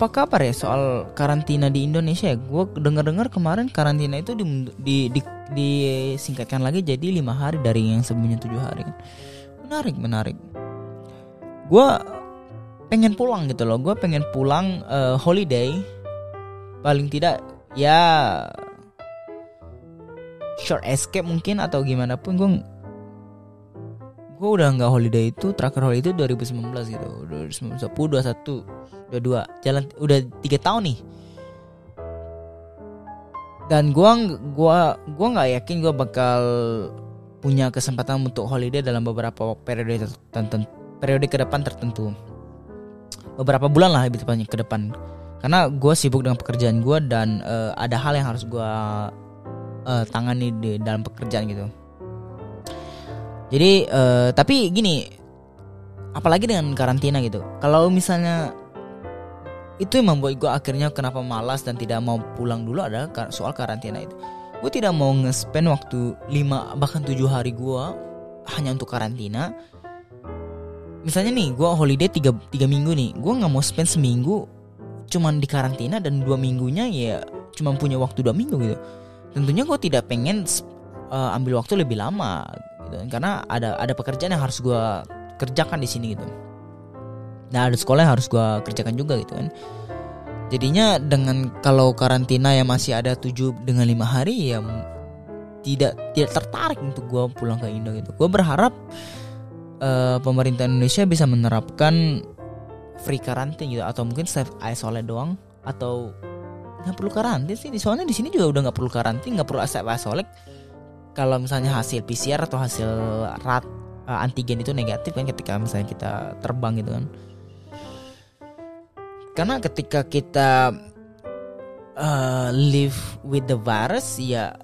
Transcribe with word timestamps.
Apa 0.00 0.24
kabar 0.24 0.40
ya 0.40 0.56
soal 0.56 1.12
karantina 1.12 1.68
di 1.68 1.84
Indonesia 1.84 2.32
ya? 2.32 2.40
Gue 2.40 2.64
dengar-dengar 2.72 3.28
kemarin 3.28 3.68
karantina 3.68 4.16
itu 4.16 4.32
di, 4.32 4.64
di, 4.80 4.96
di, 5.12 5.20
disingkatkan 5.52 6.64
lagi 6.64 6.80
jadi 6.80 7.20
lima 7.20 7.36
hari 7.36 7.60
dari 7.60 7.92
yang 7.92 8.00
sebelumnya 8.00 8.40
tujuh 8.40 8.56
hari. 8.56 8.88
Menarik, 9.60 10.00
menarik. 10.00 10.36
Gue 11.68 11.84
pengen 12.88 13.12
pulang 13.12 13.44
gitu 13.52 13.68
loh. 13.68 13.76
Gue 13.76 13.92
pengen 13.92 14.24
pulang 14.32 14.80
uh, 14.88 15.20
holiday. 15.20 15.68
Paling 16.80 17.12
tidak 17.12 17.44
ya 17.76 18.00
short 20.64 20.80
escape 20.88 21.28
mungkin 21.28 21.60
atau 21.60 21.84
gimana 21.84 22.16
pun 22.16 22.40
gue 22.40 22.48
gue 24.40 24.50
udah 24.56 24.72
nggak 24.72 24.88
holiday 24.88 25.28
itu 25.28 25.52
terakhir 25.52 25.84
holiday 25.84 26.00
itu 26.00 26.16
2019 26.16 26.96
gitu. 26.96 27.08
2019 27.28 27.76
21 27.76 29.12
22 29.12 29.64
jalan 29.64 29.84
udah 30.00 30.18
tiga 30.40 30.58
tahun 30.64 30.82
nih. 30.88 30.98
Dan 33.68 33.92
gua 33.92 34.16
gua 34.56 34.78
gua 35.12 35.28
nggak 35.36 35.48
yakin 35.60 35.76
gua 35.84 35.92
bakal 35.92 36.40
punya 37.44 37.68
kesempatan 37.68 38.24
untuk 38.24 38.48
holiday 38.48 38.80
dalam 38.80 39.04
beberapa 39.04 39.54
periode 39.60 40.08
tertentu 40.32 40.66
periode 40.96 41.28
ke 41.28 41.36
depan 41.36 41.60
tertentu. 41.60 42.16
Beberapa 43.36 43.68
bulan 43.68 43.92
lah 43.92 44.08
lebih 44.08 44.24
tepatnya 44.24 44.48
ke 44.48 44.56
depan. 44.56 44.92
Karena 45.40 45.72
gue 45.72 45.94
sibuk 45.96 46.20
dengan 46.20 46.36
pekerjaan 46.36 46.84
gue 46.84 47.00
dan 47.08 47.40
uh, 47.40 47.72
ada 47.72 47.96
hal 47.96 48.12
yang 48.12 48.28
harus 48.28 48.44
gue 48.44 48.70
uh, 49.88 50.04
tangani 50.12 50.52
di 50.60 50.76
dalam 50.76 51.00
pekerjaan 51.00 51.48
gitu 51.48 51.79
jadi 53.50 53.90
uh, 53.90 54.28
tapi 54.30 54.70
gini, 54.70 55.10
apalagi 56.14 56.46
dengan 56.46 56.70
karantina 56.78 57.18
gitu. 57.18 57.42
Kalau 57.58 57.90
misalnya 57.90 58.54
itu 59.82 59.98
yang 59.98 60.14
membuat 60.14 60.38
gue 60.38 60.50
akhirnya 60.50 60.88
kenapa 60.94 61.18
malas 61.18 61.66
dan 61.66 61.74
tidak 61.74 61.98
mau 61.98 62.22
pulang 62.38 62.62
dulu 62.62 62.86
adalah 62.86 63.10
soal 63.34 63.50
karantina 63.50 64.06
itu. 64.06 64.14
Gue 64.60 64.70
tidak 64.70 64.92
mau 64.94 65.10
nge-spend 65.16 65.66
waktu 65.72 66.14
5 66.30 66.78
bahkan 66.78 67.02
7 67.02 67.16
hari 67.26 67.50
gue 67.56 67.84
hanya 68.54 68.76
untuk 68.76 68.92
karantina. 68.92 69.50
Misalnya 71.00 71.32
nih, 71.32 71.56
gue 71.56 71.64
holiday 71.64 72.12
3, 72.12 72.28
3 72.52 72.68
minggu 72.68 72.92
nih, 72.92 73.10
gue 73.16 73.32
nggak 73.40 73.50
mau 73.50 73.64
spend 73.64 73.88
seminggu 73.88 74.46
cuman 75.10 75.42
di 75.42 75.48
karantina 75.50 75.98
dan 75.98 76.22
dua 76.22 76.38
minggunya 76.38 76.86
ya 76.86 77.18
cuma 77.58 77.74
punya 77.74 77.98
waktu 77.98 78.22
dua 78.22 78.30
minggu 78.30 78.56
gitu. 78.62 78.78
Tentunya 79.34 79.66
gue 79.66 79.78
tidak 79.82 80.06
pengen 80.06 80.46
uh, 81.10 81.34
ambil 81.34 81.58
waktu 81.58 81.82
lebih 81.82 81.98
lama 81.98 82.46
gitu. 82.90 82.98
Karena 83.06 83.46
ada 83.46 83.78
ada 83.78 83.94
pekerjaan 83.94 84.34
yang 84.34 84.42
harus 84.42 84.58
gue 84.58 84.82
kerjakan 85.38 85.78
di 85.78 85.88
sini 85.88 86.18
gitu. 86.18 86.26
Nah 87.54 87.70
ada 87.70 87.76
sekolah 87.78 88.04
yang 88.04 88.12
harus 88.18 88.26
gue 88.26 88.46
kerjakan 88.66 88.98
juga 88.98 89.14
gitu 89.22 89.32
kan. 89.38 89.48
Jadinya 90.50 90.98
dengan 90.98 91.54
kalau 91.62 91.94
karantina 91.94 92.50
yang 92.50 92.66
masih 92.66 92.98
ada 92.98 93.14
7 93.14 93.62
dengan 93.62 93.86
lima 93.86 94.02
hari 94.02 94.50
ya 94.50 94.58
tidak 95.62 95.94
tidak 96.16 96.30
tertarik 96.34 96.80
untuk 96.82 97.06
gue 97.06 97.24
pulang 97.38 97.62
ke 97.62 97.70
Indo 97.70 97.94
gitu. 97.94 98.10
Gue 98.18 98.26
berharap 98.26 98.74
uh, 99.78 100.18
pemerintah 100.18 100.66
Indonesia 100.66 101.06
bisa 101.06 101.24
menerapkan 101.24 102.24
free 103.00 103.22
karantin 103.22 103.72
gitu 103.72 103.86
atau 103.86 104.02
mungkin 104.04 104.26
self 104.26 104.50
isolate 104.60 105.06
doang 105.06 105.38
atau 105.64 106.12
nggak 106.82 106.96
perlu 106.96 107.10
karantin 107.12 107.56
sih. 107.56 107.70
Soalnya 107.76 108.08
di 108.08 108.14
sini 108.16 108.32
juga 108.32 108.50
udah 108.50 108.60
nggak 108.68 108.76
perlu 108.76 108.90
karantin 108.90 109.36
nggak 109.36 109.48
perlu 109.48 109.62
self 109.64 109.86
isolate 109.86 110.30
kalau 111.20 111.36
misalnya 111.36 111.76
hasil 111.76 112.00
PCR 112.08 112.48
atau 112.48 112.56
hasil 112.56 112.88
rat 113.44 113.60
uh, 114.08 114.24
antigen 114.24 114.64
itu 114.64 114.72
negatif 114.72 115.12
kan 115.12 115.28
ketika 115.28 115.60
misalnya 115.60 115.92
kita 115.92 116.12
terbang 116.40 116.80
gitu 116.80 116.96
kan. 116.96 117.04
Karena 119.36 119.60
ketika 119.60 120.00
kita 120.08 120.72
uh, 122.00 122.48
live 122.56 122.96
with 123.20 123.44
the 123.52 123.60
virus 123.60 124.16
ya 124.16 124.56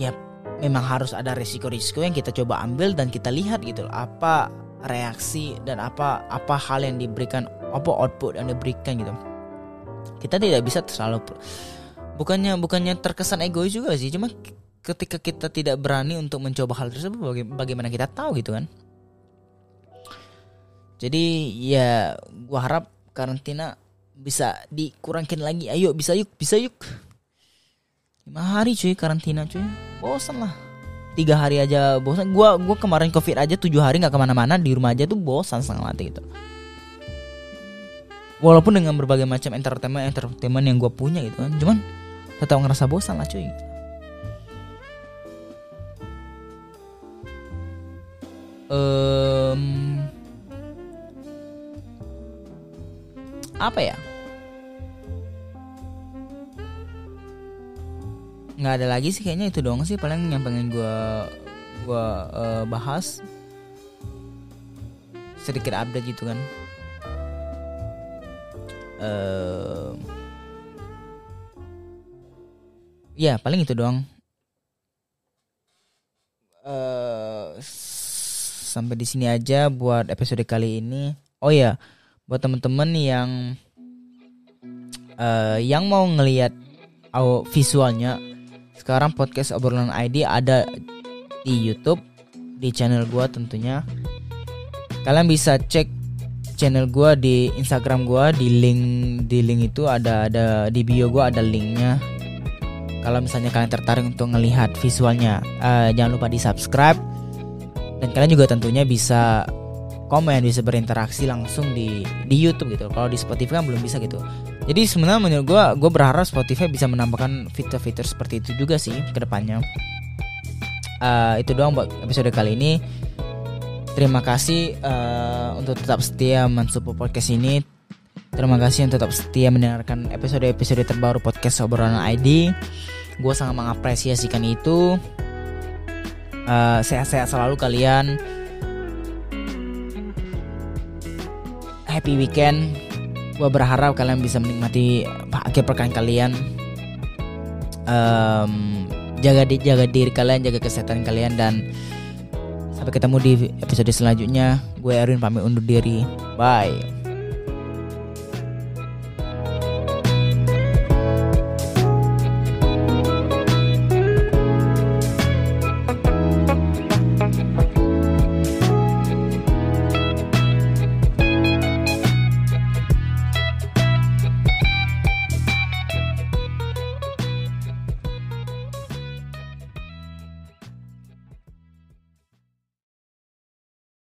ya 0.00 0.16
memang 0.64 0.80
harus 0.80 1.12
ada 1.12 1.36
risiko-risiko 1.36 2.00
yang 2.00 2.16
kita 2.16 2.32
coba 2.32 2.64
ambil 2.64 2.96
dan 2.96 3.12
kita 3.12 3.28
lihat 3.28 3.60
gitu 3.60 3.84
loh, 3.84 3.92
apa 3.92 4.48
reaksi 4.88 5.60
dan 5.68 5.84
apa 5.84 6.24
apa 6.32 6.56
hal 6.56 6.80
yang 6.80 6.96
diberikan 6.96 7.44
apa 7.76 7.92
output 7.92 8.40
yang 8.40 8.48
diberikan 8.48 9.04
gitu. 9.04 9.12
Kita 10.16 10.40
tidak 10.40 10.64
bisa 10.64 10.80
selalu 10.88 11.20
bukannya 12.16 12.56
bukannya 12.56 12.96
terkesan 13.04 13.44
egois 13.44 13.72
juga 13.76 13.92
sih 13.96 14.08
cuma 14.08 14.32
ketika 14.80 15.20
kita 15.20 15.52
tidak 15.52 15.76
berani 15.76 16.16
untuk 16.16 16.40
mencoba 16.40 16.72
hal 16.80 16.88
tersebut 16.88 17.20
bagaimana 17.52 17.92
kita 17.92 18.08
tahu 18.08 18.40
gitu 18.40 18.56
kan? 18.56 18.64
Jadi 21.00 21.48
ya 21.64 22.16
gua 22.44 22.60
harap 22.64 22.84
karantina 23.16 23.76
bisa 24.12 24.56
dikurangin 24.68 25.40
lagi. 25.40 25.72
Ayo 25.72 25.96
bisa 25.96 26.12
yuk 26.12 26.28
bisa 26.36 26.60
yuk. 26.60 26.76
Lima 28.28 28.60
hari 28.60 28.76
cuy 28.76 28.92
karantina 28.92 29.48
cuy. 29.48 29.64
Bosan 30.00 30.44
lah. 30.44 30.52
Tiga 31.16 31.40
hari 31.40 31.60
aja 31.60 31.96
bosan. 32.00 32.32
Gua 32.36 32.56
gua 32.60 32.76
kemarin 32.76 33.08
covid 33.08 33.40
aja 33.40 33.56
tujuh 33.56 33.80
hari 33.80 34.00
nggak 34.00 34.12
ke 34.12 34.20
mana-mana. 34.20 34.60
Di 34.60 34.76
rumah 34.76 34.92
aja 34.92 35.08
tuh 35.08 35.16
bosan 35.16 35.64
setengah 35.64 35.88
mati 35.88 36.12
gitu. 36.12 36.20
Walaupun 38.40 38.72
dengan 38.72 38.96
berbagai 38.96 39.28
macam 39.28 39.52
entertainment 39.52 40.04
entertainment 40.08 40.64
yang 40.64 40.76
gua 40.76 40.92
punya 40.92 41.24
gitu 41.24 41.36
kan. 41.40 41.52
Cuman 41.56 41.76
tetap 42.40 42.60
ngerasa 42.60 42.84
bosan 42.88 43.20
lah 43.20 43.28
cuy 43.28 43.48
um, 48.70 49.62
apa 53.60 53.80
ya? 53.82 53.96
Nggak 58.60 58.74
ada 58.80 58.86
lagi 58.86 59.08
sih 59.12 59.24
kayaknya 59.24 59.50
itu 59.52 59.60
doang 59.60 59.82
sih 59.84 59.98
paling 59.98 60.30
yang 60.32 60.44
pengen 60.44 60.70
gue 60.72 60.96
gue 61.84 62.06
uh, 62.32 62.64
bahas. 62.70 63.20
Sedikit 65.40 65.74
update 65.76 66.16
gitu 66.16 66.28
kan. 66.28 66.38
Uh, 69.00 69.96
ya 73.16 73.40
paling 73.40 73.64
itu 73.64 73.72
doang 73.72 74.04
uh, 76.64 77.56
sampai 78.70 78.94
di 78.94 79.02
sini 79.02 79.26
aja 79.26 79.66
buat 79.66 80.06
episode 80.06 80.46
kali 80.46 80.78
ini. 80.78 81.10
Oh 81.42 81.50
ya, 81.50 81.74
buat 82.30 82.38
temen-temen 82.38 82.90
yang 82.94 83.28
uh, 85.18 85.58
yang 85.58 85.90
mau 85.90 86.06
ngelihat 86.06 86.54
visualnya, 87.50 88.22
sekarang 88.78 89.10
podcast 89.18 89.50
obrolan 89.50 89.90
ID 89.90 90.22
ada 90.22 90.62
di 91.42 91.58
YouTube 91.58 91.98
di 92.62 92.70
channel 92.70 93.02
gua 93.10 93.26
tentunya. 93.26 93.82
Kalian 95.02 95.26
bisa 95.26 95.58
cek 95.58 95.90
channel 96.54 96.86
gua 96.86 97.18
di 97.18 97.50
Instagram 97.58 98.06
gua 98.06 98.30
di 98.30 98.46
link 98.62 98.82
di 99.26 99.42
link 99.42 99.74
itu 99.74 99.90
ada 99.90 100.30
ada 100.30 100.70
di 100.70 100.86
bio 100.86 101.10
gua 101.10 101.34
ada 101.34 101.42
linknya. 101.42 101.98
Kalau 103.00 103.18
misalnya 103.24 103.50
kalian 103.50 103.72
tertarik 103.72 104.04
untuk 104.04 104.28
ngelihat 104.28 104.76
visualnya, 104.76 105.40
uh, 105.64 105.88
jangan 105.90 106.20
lupa 106.20 106.28
di 106.28 106.36
subscribe 106.36 107.09
dan 108.00 108.08
kalian 108.16 108.32
juga 108.32 108.48
tentunya 108.48 108.82
bisa 108.82 109.44
komen 110.10 110.42
bisa 110.42 110.64
berinteraksi 110.64 111.30
langsung 111.30 111.70
di 111.70 112.02
di 112.26 112.36
YouTube 112.36 112.74
gitu. 112.74 112.90
Kalau 112.90 113.06
di 113.06 113.14
Spotify 113.14 113.62
kan 113.62 113.64
belum 113.70 113.78
bisa 113.78 114.02
gitu. 114.02 114.18
Jadi 114.66 114.82
sebenarnya 114.88 115.20
menurut 115.22 115.46
gue 115.46 115.62
gue 115.78 115.90
berharap 115.92 116.26
Spotify 116.26 116.66
bisa 116.66 116.90
menambahkan 116.90 117.52
fitur-fitur 117.54 118.02
seperti 118.02 118.42
itu 118.42 118.50
juga 118.58 118.80
sih 118.80 118.96
ke 119.14 119.18
depannya. 119.22 119.62
Uh, 121.00 121.40
itu 121.40 121.54
doang 121.56 121.72
buat 121.72 121.88
episode 122.02 122.28
kali 122.34 122.58
ini. 122.58 122.82
Terima 123.94 124.20
kasih 124.22 124.78
uh, 124.82 125.56
untuk 125.58 125.78
tetap 125.78 126.02
setia 126.02 126.50
mensupport 126.50 127.06
podcast 127.06 127.30
ini. 127.30 127.62
Terima 128.30 128.58
kasih 128.58 128.86
yang 128.86 128.92
tetap 128.94 129.10
setia 129.10 129.50
mendengarkan 129.50 130.10
episode-episode 130.10 130.86
terbaru 130.86 131.18
podcast 131.18 131.62
obrolan 131.62 131.98
ID 131.98 132.50
gue 133.20 133.34
sangat 133.36 133.54
mengapresiasikan 133.54 134.42
itu 134.42 134.96
uh, 136.50 136.80
sehat-sehat 136.82 137.30
selalu 137.30 137.54
kalian. 137.54 138.18
Happy 141.86 142.18
weekend. 142.18 142.74
Gue 143.38 143.48
berharap 143.48 143.96
kalian 143.96 144.20
bisa 144.20 144.42
menikmati 144.42 145.06
akhir 145.30 145.64
pekan 145.64 145.94
kalian. 145.94 146.34
Um, 147.88 148.84
jaga 149.24 149.48
di 149.48 149.56
jaga 149.58 149.88
diri 149.88 150.12
kalian 150.12 150.44
jaga 150.44 150.62
kesehatan 150.62 151.02
kalian 151.02 151.34
dan 151.34 151.72
sampai 152.76 152.92
ketemu 152.94 153.16
di 153.18 153.32
episode 153.64 153.90
selanjutnya. 153.90 154.60
Gue 154.78 154.98
Erwin 154.98 155.22
pamit 155.22 155.42
undur 155.42 155.64
diri. 155.64 156.04
Bye 156.36 156.99